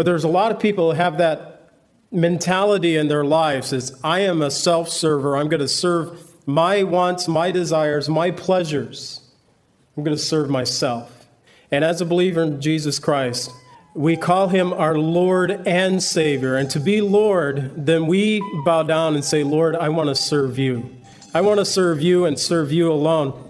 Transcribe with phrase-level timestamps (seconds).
[0.00, 1.72] But there's a lot of people who have that
[2.10, 5.36] mentality in their lives is I am a self-server.
[5.36, 9.20] I'm going to serve my wants, my desires, my pleasures.
[9.94, 11.26] I'm going to serve myself.
[11.70, 13.50] And as a believer in Jesus Christ,
[13.92, 16.56] we call him our Lord and Savior.
[16.56, 20.58] And to be Lord, then we bow down and say, Lord, I want to serve
[20.58, 20.96] you.
[21.34, 23.49] I want to serve you and serve you alone.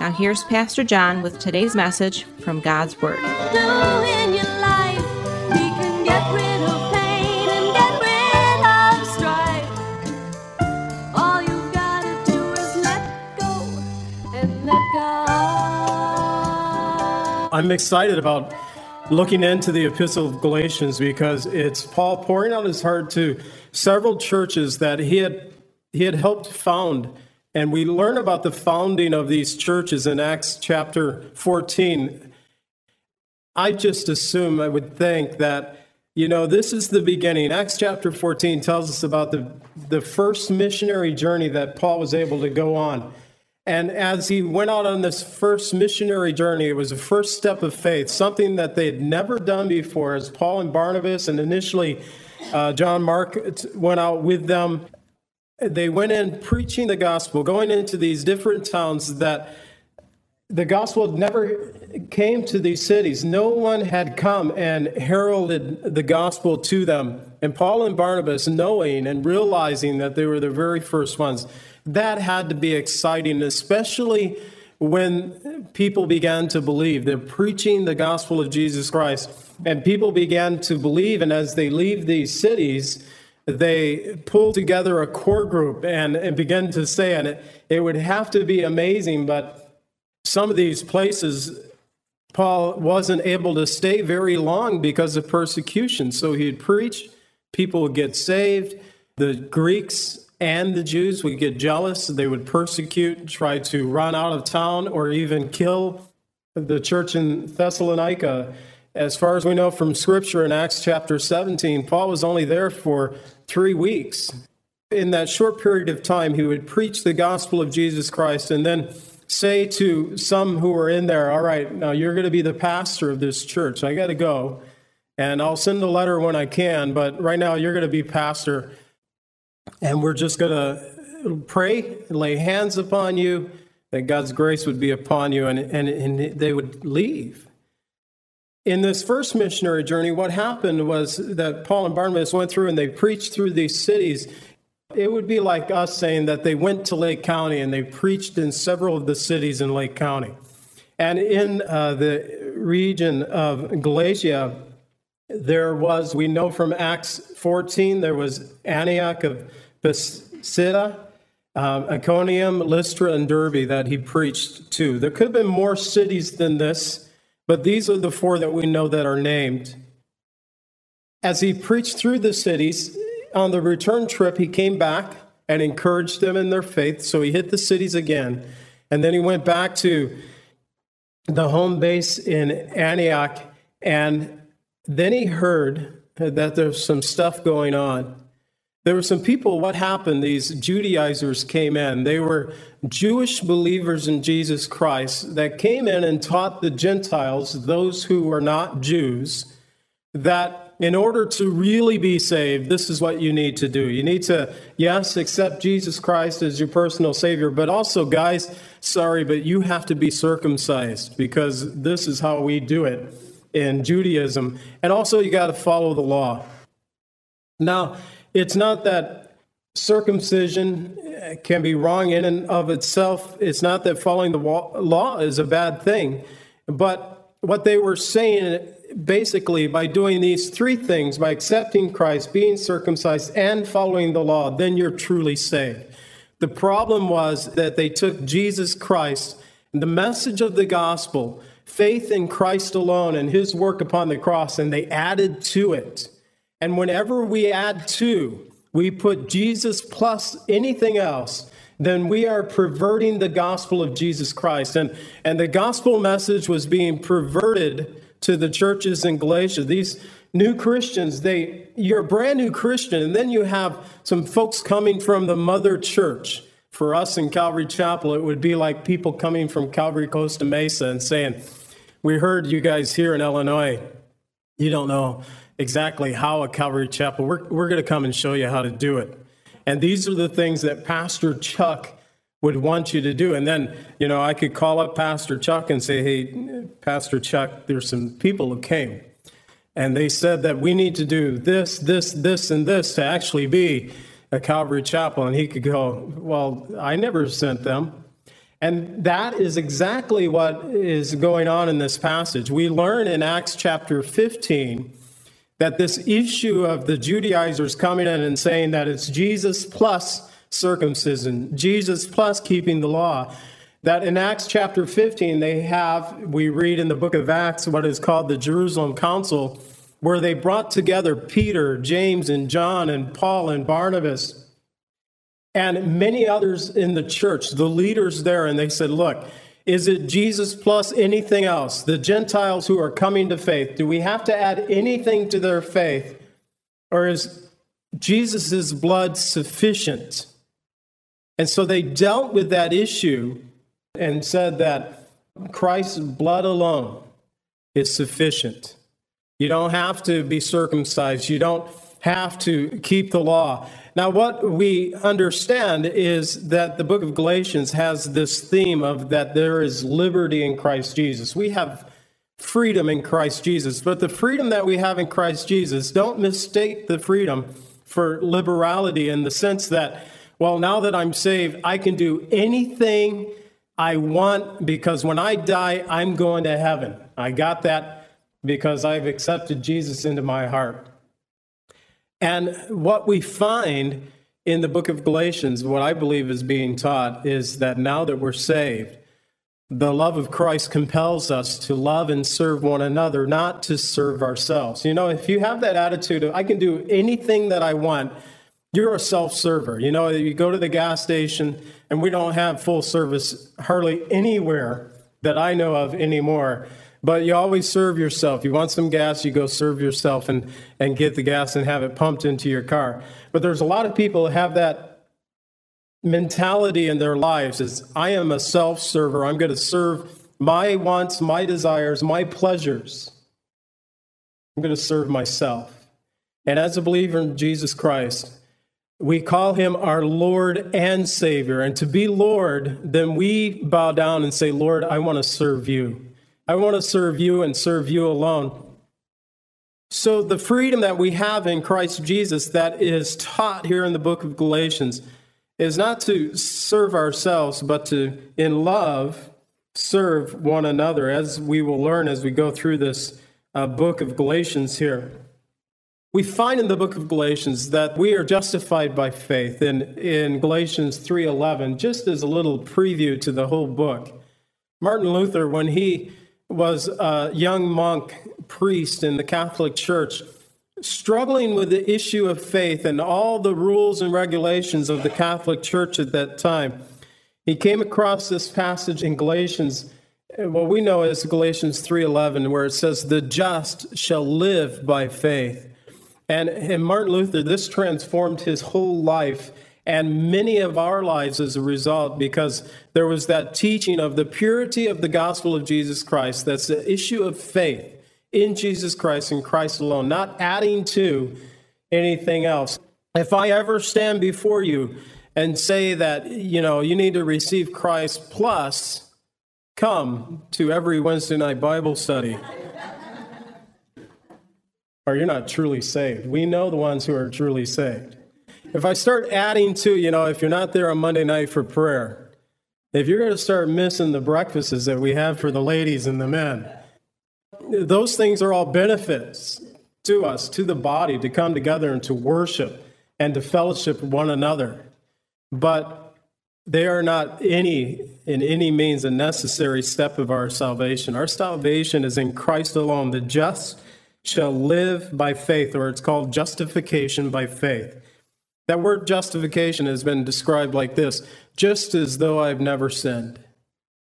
[0.00, 3.18] Now, here's Pastor John with today's message from God's Word.
[17.52, 18.54] I'm excited about
[19.10, 23.38] looking into the Epistle of Galatians because it's Paul pouring out his heart to
[23.72, 25.52] several churches that he had
[25.92, 27.10] he had helped found
[27.54, 32.32] and we learn about the founding of these churches in Acts chapter 14.
[33.56, 37.50] I just assume, I would think that, you know, this is the beginning.
[37.50, 39.50] Acts chapter 14 tells us about the,
[39.88, 43.12] the first missionary journey that Paul was able to go on.
[43.66, 47.62] And as he went out on this first missionary journey, it was a first step
[47.62, 52.00] of faith, something that they had never done before, as Paul and Barnabas and initially
[52.52, 53.38] uh, John Mark
[53.74, 54.86] went out with them
[55.60, 59.54] they went in preaching the gospel, going into these different towns that
[60.48, 61.72] the gospel never
[62.10, 63.24] came to these cities.
[63.24, 67.20] No one had come and heralded the gospel to them.
[67.40, 71.46] And Paul and Barnabas, knowing and realizing that they were the very first ones,
[71.86, 74.36] that had to be exciting, especially
[74.78, 77.04] when people began to believe.
[77.04, 79.30] They're preaching the gospel of Jesus Christ,
[79.64, 81.22] and people began to believe.
[81.22, 83.06] And as they leave these cities,
[83.58, 87.96] they pulled together a core group and, and began to say, and it, it would
[87.96, 89.60] have to be amazing, but
[90.24, 91.58] some of these places,
[92.32, 96.12] Paul wasn't able to stay very long because of persecution.
[96.12, 97.10] So he'd preach,
[97.52, 98.74] people would get saved.
[99.16, 102.06] The Greeks and the Jews would get jealous.
[102.06, 106.08] They would persecute, try to run out of town, or even kill
[106.54, 108.54] the church in Thessalonica.
[108.94, 112.70] As far as we know from Scripture in Acts chapter 17, Paul was only there
[112.70, 113.14] for
[113.50, 114.32] three weeks.
[114.90, 118.64] In that short period of time, he would preach the gospel of Jesus Christ and
[118.64, 118.94] then
[119.26, 122.54] say to some who were in there, All right, now you're going to be the
[122.54, 123.84] pastor of this church.
[123.84, 124.62] I got to go.
[125.18, 128.02] And I'll send a letter when I can, but right now you're going to be
[128.02, 128.72] pastor.
[129.82, 133.50] And we're just going to pray lay hands upon you,
[133.90, 137.49] that God's grace would be upon you, and, and, and they would leave.
[138.66, 142.76] In this first missionary journey, what happened was that Paul and Barnabas went through and
[142.76, 144.28] they preached through these cities.
[144.94, 148.36] It would be like us saying that they went to Lake County and they preached
[148.36, 150.34] in several of the cities in Lake County.
[150.98, 154.54] And in uh, the region of Galatia,
[155.30, 159.50] there was, we know from Acts 14, there was Antioch of
[159.82, 160.98] Pisidia,
[161.54, 164.98] um, Iconium, Lystra, and Derbe that he preached to.
[164.98, 167.09] There could have been more cities than this.
[167.50, 169.74] But these are the four that we know that are named.
[171.20, 172.96] As he preached through the cities,
[173.34, 175.16] on the return trip, he came back
[175.48, 177.02] and encouraged them in their faith.
[177.02, 178.48] So he hit the cities again.
[178.88, 180.16] And then he went back to
[181.26, 183.40] the home base in Antioch.
[183.82, 184.42] And
[184.86, 188.14] then he heard that there's some stuff going on.
[188.84, 190.22] There were some people, what happened?
[190.22, 192.04] These Judaizers came in.
[192.04, 192.54] They were
[192.88, 198.40] Jewish believers in Jesus Christ that came in and taught the Gentiles, those who were
[198.40, 199.44] not Jews,
[200.14, 203.86] that in order to really be saved, this is what you need to do.
[203.90, 209.22] You need to, yes, accept Jesus Christ as your personal Savior, but also, guys, sorry,
[209.24, 213.14] but you have to be circumcised because this is how we do it
[213.52, 214.58] in Judaism.
[214.82, 216.46] And also, you got to follow the law.
[217.58, 217.98] Now,
[218.34, 219.36] it's not that
[219.74, 223.36] circumcision eh, can be wrong in and of itself.
[223.40, 226.24] It's not that following the law is a bad thing.
[226.66, 228.60] But what they were saying
[229.04, 234.50] basically by doing these three things, by accepting Christ, being circumcised, and following the law,
[234.50, 235.84] then you're truly saved.
[236.40, 239.40] The problem was that they took Jesus Christ,
[239.72, 244.58] the message of the gospel, faith in Christ alone and his work upon the cross,
[244.58, 246.08] and they added to it.
[246.60, 253.18] And whenever we add to, we put Jesus plus anything else, then we are perverting
[253.18, 254.76] the gospel of Jesus Christ.
[254.76, 259.64] And, and the gospel message was being perverted to the churches in Galatia.
[259.64, 260.04] These
[260.34, 265.00] new Christians, they you're a brand new Christian, and then you have some folks coming
[265.00, 266.42] from the mother church.
[266.70, 270.86] For us in Calvary Chapel, it would be like people coming from Calvary Costa Mesa
[270.86, 271.42] and saying,
[272.02, 273.80] We heard you guys here in Illinois.
[274.56, 275.24] You don't know
[275.60, 278.70] exactly how a Calvary Chapel, we're, we're going to come and show you how to
[278.70, 279.16] do it.
[279.66, 282.00] And these are the things that Pastor Chuck
[282.40, 283.34] would want you to do.
[283.34, 287.66] And then, you know, I could call up Pastor Chuck and say, hey, Pastor Chuck,
[287.66, 289.02] there's some people who came.
[289.76, 293.46] And they said that we need to do this, this, this, and this to actually
[293.46, 293.92] be
[294.32, 295.26] a Calvary Chapel.
[295.26, 298.04] And he could go, well, I never sent them.
[298.62, 302.50] And that is exactly what is going on in this passage.
[302.50, 304.94] We learn in Acts chapter 15
[305.60, 311.54] that this issue of the Judaizers coming in and saying that it's Jesus plus circumcision,
[311.54, 313.32] Jesus plus keeping the law,
[313.82, 317.84] that in Acts chapter 15, they have, we read in the book of Acts, what
[317.84, 319.60] is called the Jerusalem Council,
[320.00, 324.46] where they brought together Peter, James, and John, and Paul, and Barnabas,
[325.54, 329.26] and many others in the church, the leaders there, and they said, Look,
[329.66, 331.82] is it Jesus plus anything else?
[331.82, 335.62] The Gentiles who are coming to faith, do we have to add anything to their
[335.62, 336.20] faith?
[336.90, 337.48] Or is
[337.98, 340.26] Jesus' blood sufficient?
[341.38, 343.42] And so they dealt with that issue
[343.94, 345.08] and said that
[345.52, 347.02] Christ's blood alone
[347.74, 348.76] is sufficient.
[349.38, 351.28] You don't have to be circumcised.
[351.28, 353.68] You don't have to keep the law.
[353.94, 359.34] Now, what we understand is that the book of Galatians has this theme of that
[359.34, 361.36] there is liberty in Christ Jesus.
[361.36, 361.90] We have
[362.38, 366.86] freedom in Christ Jesus, but the freedom that we have in Christ Jesus, don't mistake
[366.86, 367.54] the freedom
[367.84, 370.06] for liberality in the sense that,
[370.38, 373.30] well, now that I'm saved, I can do anything
[373.76, 376.96] I want because when I die, I'm going to heaven.
[377.16, 378.10] I got that
[378.44, 380.89] because I've accepted Jesus into my heart.
[382.20, 384.10] And what we find
[384.44, 388.16] in the book of Galatians, what I believe is being taught, is that now that
[388.16, 388.96] we're saved,
[389.70, 394.22] the love of Christ compels us to love and serve one another, not to serve
[394.22, 394.84] ourselves.
[394.84, 398.12] You know, if you have that attitude of, I can do anything that I want,
[398.72, 399.78] you're a self server.
[399.78, 404.10] You know, you go to the gas station, and we don't have full service hardly
[404.10, 406.68] anywhere that I know of anymore.
[407.02, 408.44] But you always serve yourself.
[408.44, 411.82] You want some gas, you go serve yourself and, and get the gas and have
[411.82, 413.02] it pumped into your car.
[413.32, 415.06] But there's a lot of people who have that
[416.02, 419.24] mentality in their lives is I am a self-server.
[419.24, 423.10] I'm going to serve my wants, my desires, my pleasures.
[424.56, 425.74] I'm going to serve myself.
[426.46, 428.30] And as a believer in Jesus Christ,
[429.00, 431.62] we call him our Lord and Savior.
[431.62, 435.68] And to be Lord, then we bow down and say, Lord, I want to serve
[435.68, 436.06] you.
[436.46, 438.66] I want to serve you and serve you alone.
[439.90, 443.98] So, the freedom that we have in Christ Jesus that is taught here in the
[443.98, 445.00] book of Galatians
[445.58, 449.30] is not to serve ourselves, but to, in love,
[449.74, 453.20] serve one another, as we will learn as we go through this
[453.54, 455.10] uh, book of Galatians here.
[456.12, 459.62] We find in the book of Galatians that we are justified by faith.
[459.62, 464.20] In, in Galatians 3.11, just as a little preview to the whole book,
[464.80, 466.10] Martin Luther, when he
[466.48, 468.16] was a young monk
[468.48, 470.22] priest in the Catholic Church,
[470.80, 475.62] struggling with the issue of faith and all the rules and regulations of the Catholic
[475.62, 476.82] Church at that time.
[477.46, 479.92] He came across this passage in Galatians,
[480.38, 485.69] what we know as Galatians 3:11, where it says, "The just shall live by faith."
[486.30, 489.50] And in Martin Luther, this transformed his whole life
[489.84, 494.24] and many of our lives as a result because there was that teaching of the
[494.24, 496.46] purity of the gospel of Jesus Christ.
[496.46, 497.96] That's the issue of faith
[498.30, 501.36] in Jesus Christ and Christ alone, not adding to
[501.90, 502.78] anything else.
[503.16, 504.98] If I ever stand before you
[505.34, 509.10] and say that, you know, you need to receive Christ plus
[509.76, 512.38] come to every Wednesday night Bible study,
[515.06, 516.26] or you're not truly saved.
[516.26, 518.16] We know the ones who are truly saved.
[518.72, 521.64] if I start adding to, you know, if you're not there on Monday night for
[521.64, 522.30] prayer,
[522.92, 526.20] if you're going to start missing the breakfasts that we have for the ladies and
[526.20, 526.68] the men,
[527.70, 529.60] those things are all benefits
[530.04, 532.86] to us, to the body, to come together and to worship
[533.18, 534.84] and to fellowship one another.
[535.52, 536.16] But
[536.66, 541.16] they are not any, in any means, a necessary step of our salvation.
[541.16, 543.10] Our salvation is in Christ alone.
[543.10, 543.80] The just
[544.24, 547.96] shall live by faith, or it's called justification by faith.
[548.68, 551.22] That word justification has been described like this
[551.56, 553.40] just as though I've never sinned.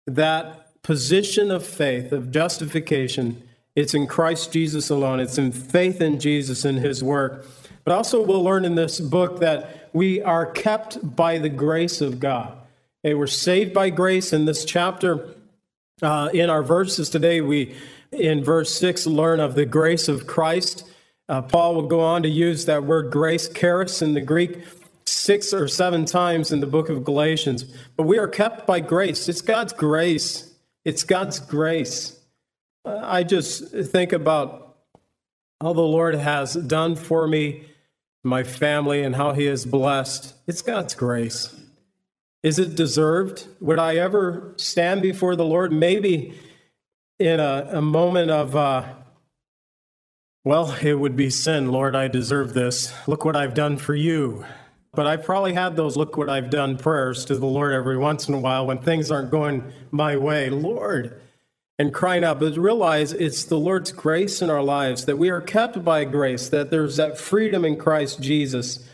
[0.07, 3.42] That position of faith, of justification,
[3.76, 5.21] it's in Christ Jesus alone.
[5.21, 7.47] It's in faith in Jesus and his work.
[7.85, 12.21] But also, we'll learn in this book that we are kept by the grace of
[12.21, 12.59] God.
[13.04, 14.33] Okay, we're saved by grace.
[14.33, 15.35] In this chapter,
[16.02, 17.75] uh, in our verses today, we,
[18.12, 20.84] in verse 6, learn of the grace of Christ.
[21.28, 24.58] Uh, Paul will go on to use that word grace, charis, in the Greek
[25.06, 27.64] six or seven times in the book of Galatians.
[27.96, 29.28] But we are kept by grace.
[29.28, 30.52] It's God's grace.
[30.84, 32.18] It's God's grace.
[32.84, 34.78] Uh, I just think about
[35.60, 37.66] all the Lord has done for me,
[38.24, 40.34] my family, and how He has blessed.
[40.46, 41.54] It's God's grace.
[42.42, 43.46] Is it deserved?
[43.60, 45.72] Would I ever stand before the Lord?
[45.72, 46.34] Maybe
[47.20, 48.84] in a, a moment of uh,
[50.42, 51.70] well, it would be sin.
[51.70, 52.94] Lord, I deserve this.
[53.06, 54.46] Look what I've done for you.
[54.92, 58.26] But I've probably had those look what I've done prayers to the Lord every once
[58.26, 60.48] in a while when things aren't going my way.
[60.48, 61.20] Lord,
[61.78, 65.40] and crying out, but realize it's the Lord's grace in our lives that we are
[65.40, 68.86] kept by grace, that there's that freedom in Christ Jesus.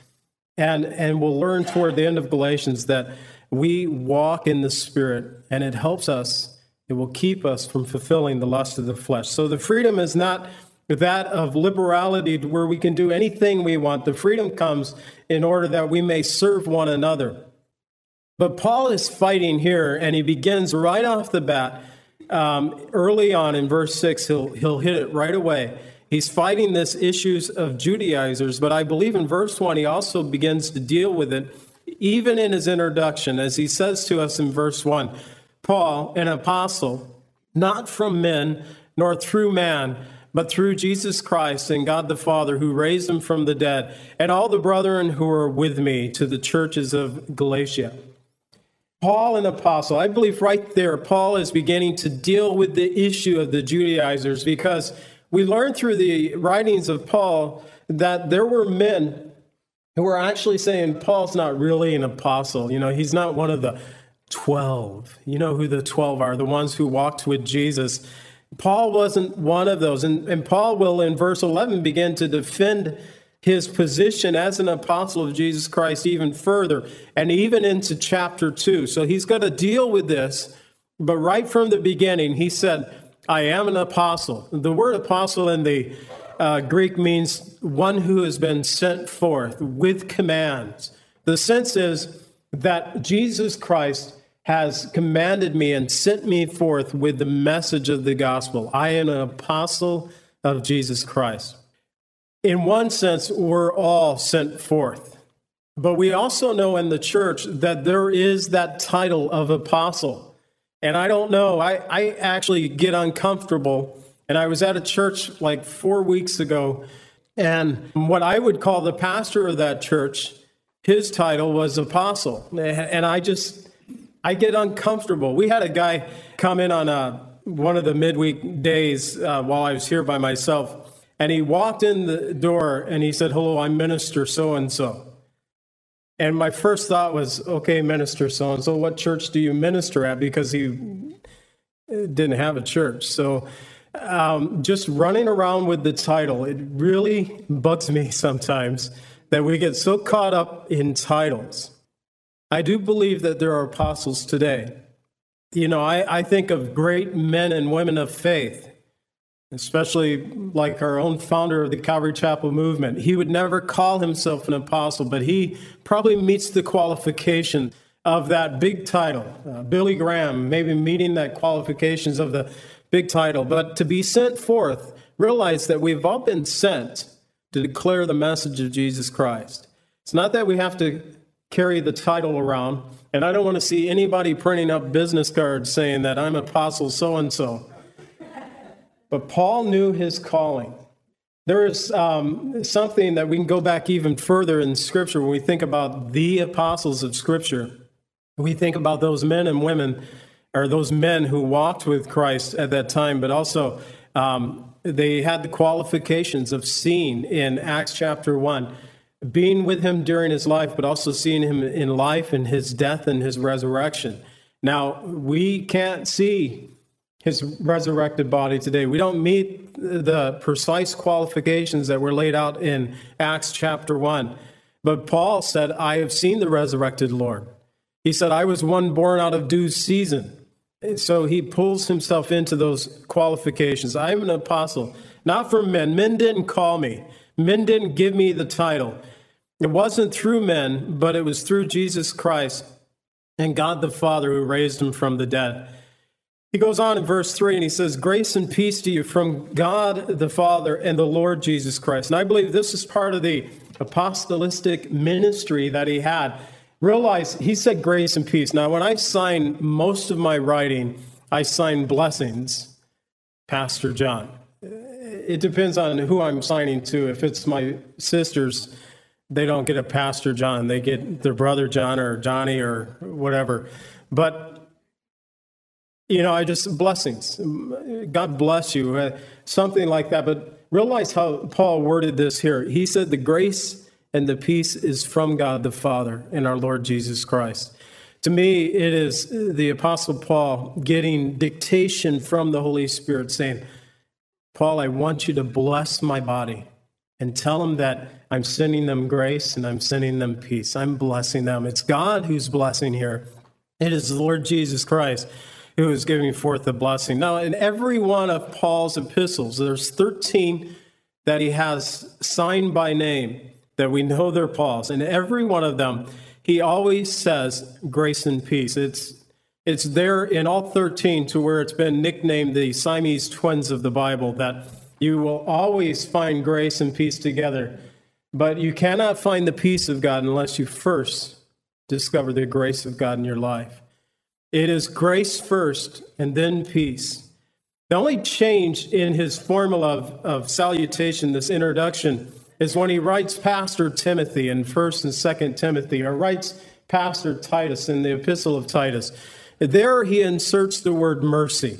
[0.58, 3.08] And, and we'll learn toward the end of Galatians that
[3.50, 6.55] we walk in the Spirit, and it helps us,
[6.88, 9.28] it will keep us from fulfilling the lust of the flesh.
[9.28, 10.48] So the freedom is not
[10.88, 14.04] that of liberality where we can do anything we want.
[14.04, 14.94] The freedom comes
[15.28, 17.44] in order that we may serve one another.
[18.38, 21.82] But Paul is fighting here, and he begins right off the bat.
[22.30, 25.78] Um, early on in verse 6, he'll, he'll hit it right away.
[26.08, 30.70] He's fighting this issues of Judaizers, but I believe in verse 1, he also begins
[30.70, 31.48] to deal with it,
[31.98, 35.10] even in his introduction, as he says to us in verse 1
[35.66, 37.22] Paul, an apostle,
[37.54, 38.64] not from men,
[38.96, 39.96] nor through man
[40.36, 44.30] but through Jesus Christ and God the Father who raised him from the dead, and
[44.30, 47.96] all the brethren who are with me to the churches of Galatia.
[49.00, 53.40] Paul, an apostle, I believe right there, Paul is beginning to deal with the issue
[53.40, 54.92] of the Judaizers because
[55.30, 59.32] we learn through the writings of Paul that there were men
[59.94, 62.70] who were actually saying Paul's not really an apostle.
[62.70, 63.80] You know, he's not one of the
[64.30, 65.18] 12.
[65.24, 68.06] You know who the 12 are, the ones who walked with Jesus.
[68.58, 70.04] Paul wasn't one of those.
[70.04, 72.98] And, and Paul will, in verse 11, begin to defend
[73.40, 78.86] his position as an apostle of Jesus Christ even further and even into chapter 2.
[78.88, 80.56] So he's got to deal with this.
[80.98, 82.92] But right from the beginning, he said,
[83.28, 84.48] I am an apostle.
[84.50, 85.94] The word apostle in the
[86.40, 90.90] uh, Greek means one who has been sent forth with commands.
[91.24, 94.15] The sense is that Jesus Christ
[94.46, 98.70] has commanded me and sent me forth with the message of the gospel.
[98.72, 100.08] I am an apostle
[100.44, 101.56] of Jesus Christ.
[102.44, 105.16] In one sense, we're all sent forth.
[105.76, 110.36] But we also know in the church that there is that title of apostle.
[110.80, 114.00] And I don't know, I, I actually get uncomfortable.
[114.28, 116.84] And I was at a church like four weeks ago,
[117.36, 120.34] and what I would call the pastor of that church,
[120.84, 122.48] his title was apostle.
[122.56, 123.68] And I just,
[124.26, 125.36] I get uncomfortable.
[125.36, 129.40] We had a guy come in on a, uh, one of the midweek days uh,
[129.44, 133.30] while I was here by myself, and he walked in the door and he said,
[133.30, 135.12] Hello, I'm Minister so and so.
[136.18, 140.04] And my first thought was, Okay, Minister so and so, what church do you minister
[140.04, 140.18] at?
[140.18, 140.76] Because he
[141.88, 143.06] didn't have a church.
[143.06, 143.46] So
[143.94, 148.90] um, just running around with the title, it really bugs me sometimes
[149.30, 151.75] that we get so caught up in titles.
[152.50, 154.76] I do believe that there are apostles today.
[155.52, 158.68] You know, I, I think of great men and women of faith,
[159.50, 162.98] especially like our own founder of the Calvary Chapel movement.
[162.98, 167.72] He would never call himself an apostle, but he probably meets the qualification
[168.04, 169.26] of that big title.
[169.48, 172.50] Uh, Billy Graham, maybe meeting that qualifications of the
[172.90, 173.44] big title.
[173.44, 177.06] But to be sent forth, realize that we've all been sent
[177.52, 179.66] to declare the message of Jesus Christ.
[180.02, 181.02] It's not that we have to
[181.50, 182.82] carry the title around.
[183.12, 186.90] And I don't want to see anybody printing up business cards saying that I'm apostle
[186.90, 187.70] so and so.
[189.08, 190.74] But Paul knew his calling.
[191.46, 195.38] There is um, something that we can go back even further in Scripture when we
[195.38, 197.70] think about the apostles of Scripture.
[198.36, 200.04] We think about those men and women,
[200.52, 203.80] or those men who walked with Christ at that time, but also
[204.16, 208.74] um, they had the qualifications of seeing in Acts chapter 1,
[209.32, 213.06] being with him during his life, but also seeing him in life and his death
[213.06, 214.20] and his resurrection.
[214.62, 216.70] Now, we can't see
[217.22, 218.86] his resurrected body today.
[218.86, 224.38] We don't meet the precise qualifications that were laid out in Acts chapter 1.
[224.84, 227.48] But Paul said, I have seen the resurrected Lord.
[228.04, 230.46] He said, I was one born out of due season.
[230.94, 233.96] So he pulls himself into those qualifications.
[233.96, 235.96] I'm an apostle, not from men.
[235.96, 237.02] Men didn't call me,
[237.36, 238.96] men didn't give me the title.
[239.60, 242.64] It wasn't through men, but it was through Jesus Christ
[243.38, 245.68] and God the Father who raised him from the dead.
[246.52, 249.52] He goes on in verse 3 and he says, Grace and peace to you from
[249.52, 252.10] God the Father and the Lord Jesus Christ.
[252.10, 253.48] And I believe this is part of the
[253.80, 256.38] apostolic ministry that he had.
[256.80, 258.54] Realize he said grace and peace.
[258.54, 260.98] Now, when I sign most of my writing,
[261.32, 262.76] I sign blessings,
[263.48, 264.30] Pastor John.
[264.62, 267.08] It depends on who I'm signing to.
[267.08, 268.74] If it's my sisters,
[269.30, 273.68] they don't get a Pastor John, they get their brother John or Johnny or whatever.
[274.10, 274.56] But
[276.08, 277.40] you know, I just blessings.
[278.12, 280.24] God bless you, uh, something like that.
[280.24, 282.62] But realize how Paul worded this here.
[282.62, 286.84] He said, The grace and the peace is from God the Father and our Lord
[286.84, 287.76] Jesus Christ.
[288.22, 293.62] To me, it is the Apostle Paul getting dictation from the Holy Spirit saying,
[294.54, 296.64] Paul, I want you to bless my body
[297.18, 300.76] and tell them that I'm sending them grace and I'm sending them peace.
[300.76, 301.66] I'm blessing them.
[301.66, 303.28] It's God who's blessing here,
[303.80, 305.28] it is the Lord Jesus Christ
[305.76, 307.18] who is giving forth the blessing.
[307.18, 310.74] Now, in every one of Paul's epistles, there's 13
[311.26, 314.90] that he has signed by name that we know they're Paul's.
[314.90, 316.06] And every one of them,
[316.42, 318.76] he always says grace and peace.
[318.76, 319.14] It's
[319.66, 323.90] it's there in all 13 to where it's been nicknamed the Siamese twins of the
[323.90, 324.64] Bible that
[324.98, 327.78] you will always find grace and peace together.
[328.32, 331.36] But you cannot find the peace of God unless you first
[331.88, 333.80] discover the grace of God in your life.
[334.52, 337.28] It is grace first and then peace.
[337.88, 343.38] The only change in his formula of, of salutation, this introduction, is when he writes
[343.38, 345.12] Pastor Timothy in 1st and
[345.52, 349.12] 2nd Timothy, or writes Pastor Titus in the Epistle of Titus.
[349.58, 351.78] There he inserts the word mercy.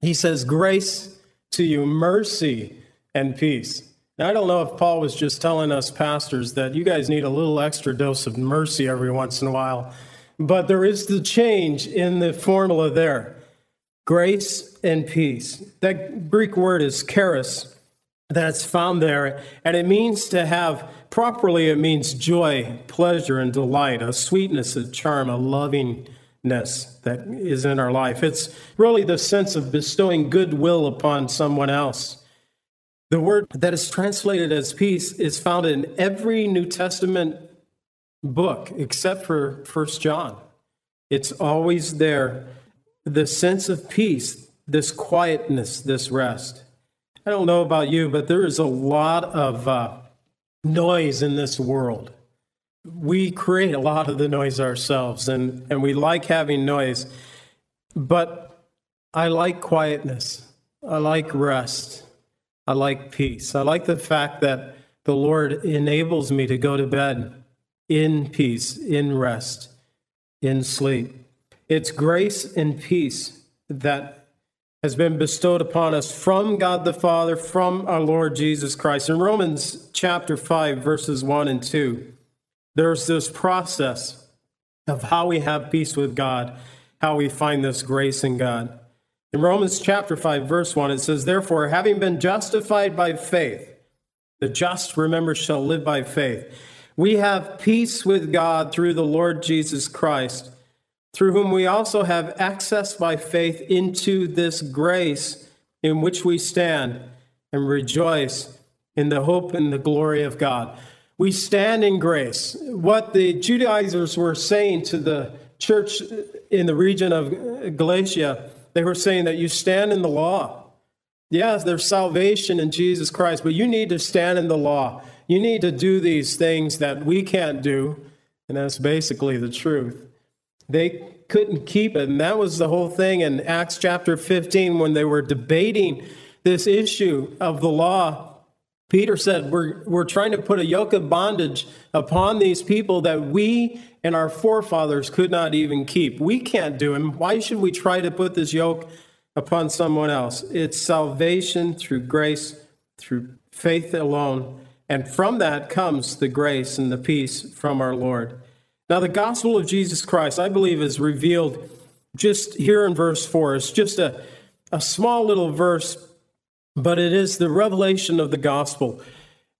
[0.00, 1.13] He says, Grace
[1.56, 2.76] to you, mercy
[3.14, 3.82] and peace.
[4.18, 7.24] Now, I don't know if Paul was just telling us pastors that you guys need
[7.24, 9.92] a little extra dose of mercy every once in a while
[10.38, 13.36] but there is the change in the formula there
[14.06, 15.62] grace and peace.
[15.80, 17.74] That Greek word is charis,
[18.28, 24.02] that's found there, and it means to have, properly, it means joy, pleasure, and delight,
[24.02, 25.38] a sweetness, a charm, a
[26.44, 28.22] lovingness that is in our life.
[28.22, 32.22] It's really the sense of bestowing goodwill upon someone else.
[33.10, 37.36] The word that is translated as peace is found in every New Testament
[38.22, 40.36] book except for First John.
[41.10, 42.46] It's always there.
[43.04, 46.64] The sense of peace, this quietness, this rest.
[47.26, 49.98] I don't know about you, but there is a lot of uh,
[50.64, 52.10] noise in this world.
[52.84, 57.06] We create a lot of the noise ourselves, and, and we like having noise.
[57.96, 58.68] But
[59.12, 60.46] I like quietness.
[60.86, 62.04] I like rest.
[62.66, 63.54] I like peace.
[63.54, 67.44] I like the fact that the Lord enables me to go to bed
[67.88, 69.70] in peace, in rest,
[70.40, 71.14] in sleep.
[71.68, 74.26] It's grace and peace that
[74.82, 79.08] has been bestowed upon us from God the Father, from our Lord Jesus Christ.
[79.08, 82.12] In Romans chapter 5, verses 1 and 2,
[82.74, 84.26] there's this process
[84.86, 86.56] of how we have peace with God,
[87.00, 88.78] how we find this grace in God.
[89.32, 93.68] In Romans chapter 5, verse 1, it says, Therefore, having been justified by faith,
[94.40, 96.46] the just, remember, shall live by faith.
[96.96, 100.50] We have peace with God through the Lord Jesus Christ,
[101.12, 105.48] through whom we also have access by faith into this grace
[105.82, 107.00] in which we stand
[107.52, 108.58] and rejoice
[108.94, 110.78] in the hope and the glory of God.
[111.16, 112.56] We stand in grace.
[112.60, 116.00] What the Judaizers were saying to the church
[116.50, 120.64] in the region of Galatia, they were saying that you stand in the law.
[121.30, 125.02] Yes, there's salvation in Jesus Christ, but you need to stand in the law.
[125.26, 128.04] You need to do these things that we can't do.
[128.48, 130.06] And that's basically the truth.
[130.68, 132.08] They couldn't keep it.
[132.08, 136.04] And that was the whole thing in Acts chapter 15 when they were debating
[136.42, 138.33] this issue of the law.
[138.88, 143.22] Peter said, we're, we're trying to put a yoke of bondage upon these people that
[143.22, 146.20] we and our forefathers could not even keep.
[146.20, 147.12] We can't do them.
[147.18, 148.88] Why should we try to put this yoke
[149.34, 150.42] upon someone else?
[150.44, 152.54] It's salvation through grace,
[152.98, 154.60] through faith alone.
[154.88, 158.40] And from that comes the grace and the peace from our Lord.
[158.90, 161.70] Now, the gospel of Jesus Christ, I believe, is revealed
[162.16, 163.56] just here in verse 4.
[163.56, 164.22] It's just a,
[164.70, 165.96] a small little verse,
[166.76, 169.00] but it is the revelation of the gospel.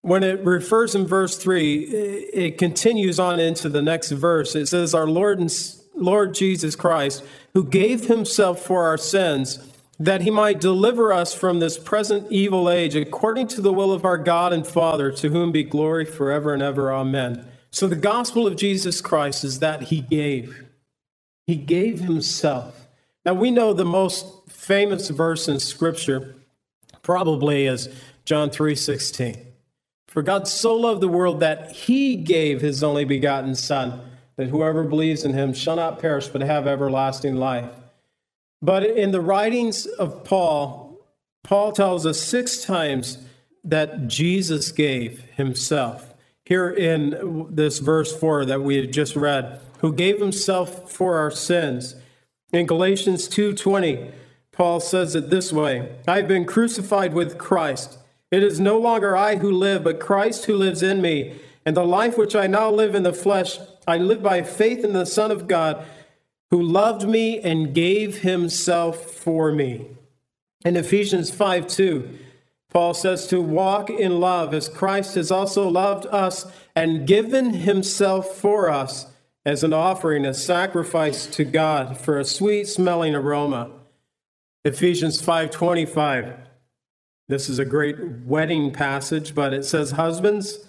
[0.03, 4.55] When it refers in verse 3, it continues on into the next verse.
[4.55, 5.51] It says, Our Lord and
[5.95, 7.25] Lord Jesus Christ,
[7.55, 12.69] who gave himself for our sins, that he might deliver us from this present evil
[12.69, 16.53] age, according to the will of our God and Father, to whom be glory forever
[16.53, 16.93] and ever.
[16.93, 17.47] Amen.
[17.71, 20.65] So the gospel of Jesus Christ is that he gave.
[21.47, 22.89] He gave himself.
[23.25, 26.35] Now we know the most famous verse in scripture
[27.05, 27.89] probably is
[28.25, 29.37] John 3:16.
[30.09, 34.01] For God so loved the world that he gave his only begotten son
[34.37, 37.71] that whoever believes in him shall not perish but have everlasting life.
[38.61, 40.99] But in the writings of Paul,
[41.45, 43.19] Paul tells us six times
[43.63, 46.15] that Jesus gave himself
[46.45, 51.31] here in this verse 4 that we had just read, who gave himself for our
[51.31, 51.95] sins.
[52.53, 54.11] In Galatians 2:20,
[54.55, 57.99] Paul says it this way, I've been crucified with Christ.
[58.31, 61.41] It is no longer I who live, but Christ who lives in me.
[61.67, 64.93] And the life which I now live in the flesh, I live by faith in
[64.93, 65.85] the Son of God,
[66.51, 69.87] who loved me and gave himself for me.
[70.65, 72.19] In Ephesians 5 2,
[72.71, 78.37] Paul says to walk in love as Christ has also loved us and given himself
[78.37, 79.07] for us
[79.45, 83.71] as an offering, a sacrifice to God for a sweet smelling aroma.
[84.65, 86.35] Ephesians 5:25.
[87.29, 90.67] This is a great wedding passage, but it says husbands,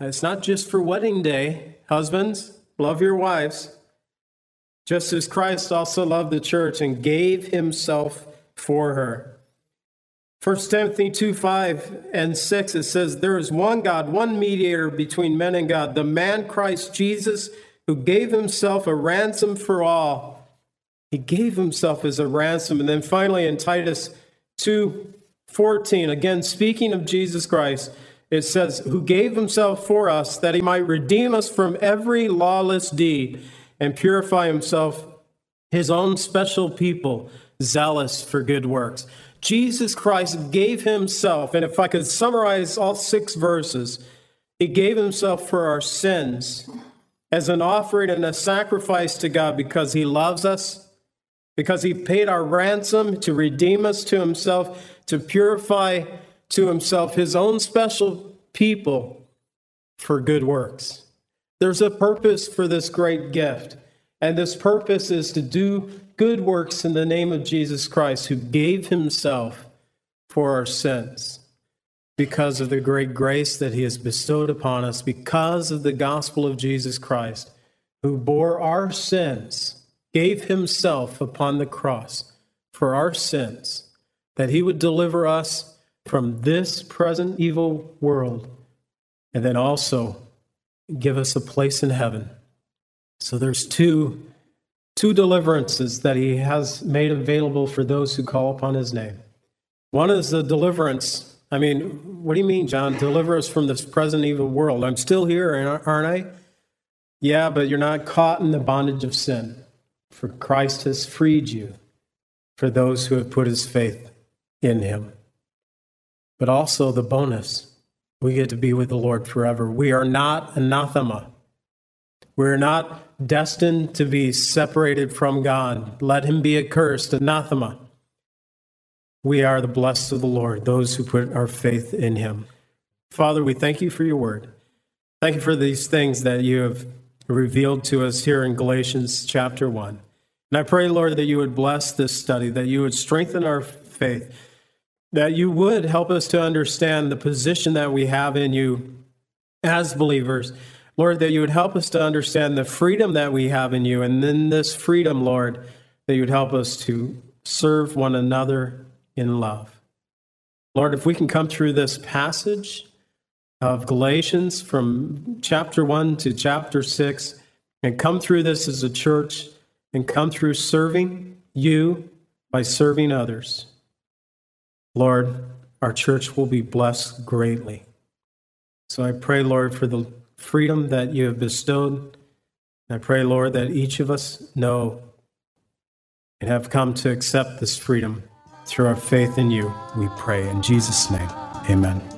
[0.00, 1.76] it's not just for wedding day.
[1.88, 3.76] Husbands, love your wives,
[4.86, 9.38] just as Christ also loved the church and gave himself for her.
[10.42, 15.36] 1 Timothy 2 5 and 6, it says, There is one God, one mediator between
[15.36, 17.50] men and God, the man Christ Jesus,
[17.86, 20.37] who gave himself a ransom for all.
[21.10, 22.80] He gave himself as a ransom.
[22.80, 24.10] And then finally in Titus
[24.58, 25.14] 2
[25.48, 27.90] 14, again, speaking of Jesus Christ,
[28.30, 32.90] it says, Who gave himself for us that he might redeem us from every lawless
[32.90, 33.42] deed
[33.80, 35.06] and purify himself,
[35.70, 37.30] his own special people,
[37.62, 39.06] zealous for good works.
[39.40, 44.04] Jesus Christ gave himself, and if I could summarize all six verses,
[44.58, 46.68] he gave himself for our sins
[47.30, 50.87] as an offering and a sacrifice to God because he loves us,
[51.58, 56.04] because he paid our ransom to redeem us to himself, to purify
[56.48, 59.26] to himself his own special people
[59.98, 61.02] for good works.
[61.58, 63.76] There's a purpose for this great gift,
[64.20, 68.36] and this purpose is to do good works in the name of Jesus Christ, who
[68.36, 69.66] gave himself
[70.30, 71.40] for our sins
[72.16, 76.46] because of the great grace that he has bestowed upon us, because of the gospel
[76.46, 77.50] of Jesus Christ,
[78.04, 79.74] who bore our sins,
[80.12, 82.32] gave himself upon the cross
[82.72, 83.88] for our sins,
[84.36, 88.48] that he would deliver us from this present evil world,
[89.34, 90.16] and then also
[90.98, 92.30] give us a place in heaven.
[93.20, 94.24] So there's two
[94.96, 99.16] two deliverances that he has made available for those who call upon his name.
[99.92, 101.36] One is the deliverance.
[101.52, 102.98] I mean, what do you mean, John?
[102.98, 104.82] Deliver us from this present evil world.
[104.82, 106.26] I'm still here, aren't I?
[107.20, 109.64] Yeah, but you're not caught in the bondage of sin,
[110.18, 111.74] for Christ has freed you
[112.56, 114.10] for those who have put his faith
[114.60, 115.12] in him.
[116.40, 117.76] But also the bonus
[118.20, 119.70] we get to be with the Lord forever.
[119.70, 121.30] We are not anathema.
[122.34, 126.02] We're not destined to be separated from God.
[126.02, 127.78] Let him be accursed, anathema.
[129.22, 132.46] We are the blessed of the Lord, those who put our faith in him.
[133.12, 134.52] Father, we thank you for your word.
[135.22, 136.86] Thank you for these things that you have
[137.28, 140.00] revealed to us here in Galatians chapter 1.
[140.50, 143.60] And I pray, Lord, that you would bless this study, that you would strengthen our
[143.60, 144.34] faith,
[145.12, 149.04] that you would help us to understand the position that we have in you
[149.62, 150.52] as believers
[150.98, 154.02] Lord, that you would help us to understand the freedom that we have in you.
[154.02, 155.64] And then this freedom, Lord,
[156.06, 158.84] that you would help us to serve one another
[159.16, 159.80] in love.
[160.74, 162.86] Lord, if we can come through this passage
[163.60, 167.40] of Galatians from chapter 1 to chapter 6
[167.84, 169.46] and come through this as a church
[169.92, 172.10] and come through serving you
[172.50, 173.66] by serving others.
[174.94, 175.44] Lord,
[175.80, 177.84] our church will be blessed greatly.
[178.88, 182.16] So I pray, Lord, for the freedom that you have bestowed.
[182.90, 185.02] I pray, Lord, that each of us know
[186.40, 188.22] and have come to accept this freedom
[188.66, 189.72] through our faith in you.
[189.96, 191.28] We pray in Jesus' name.
[191.68, 192.17] Amen.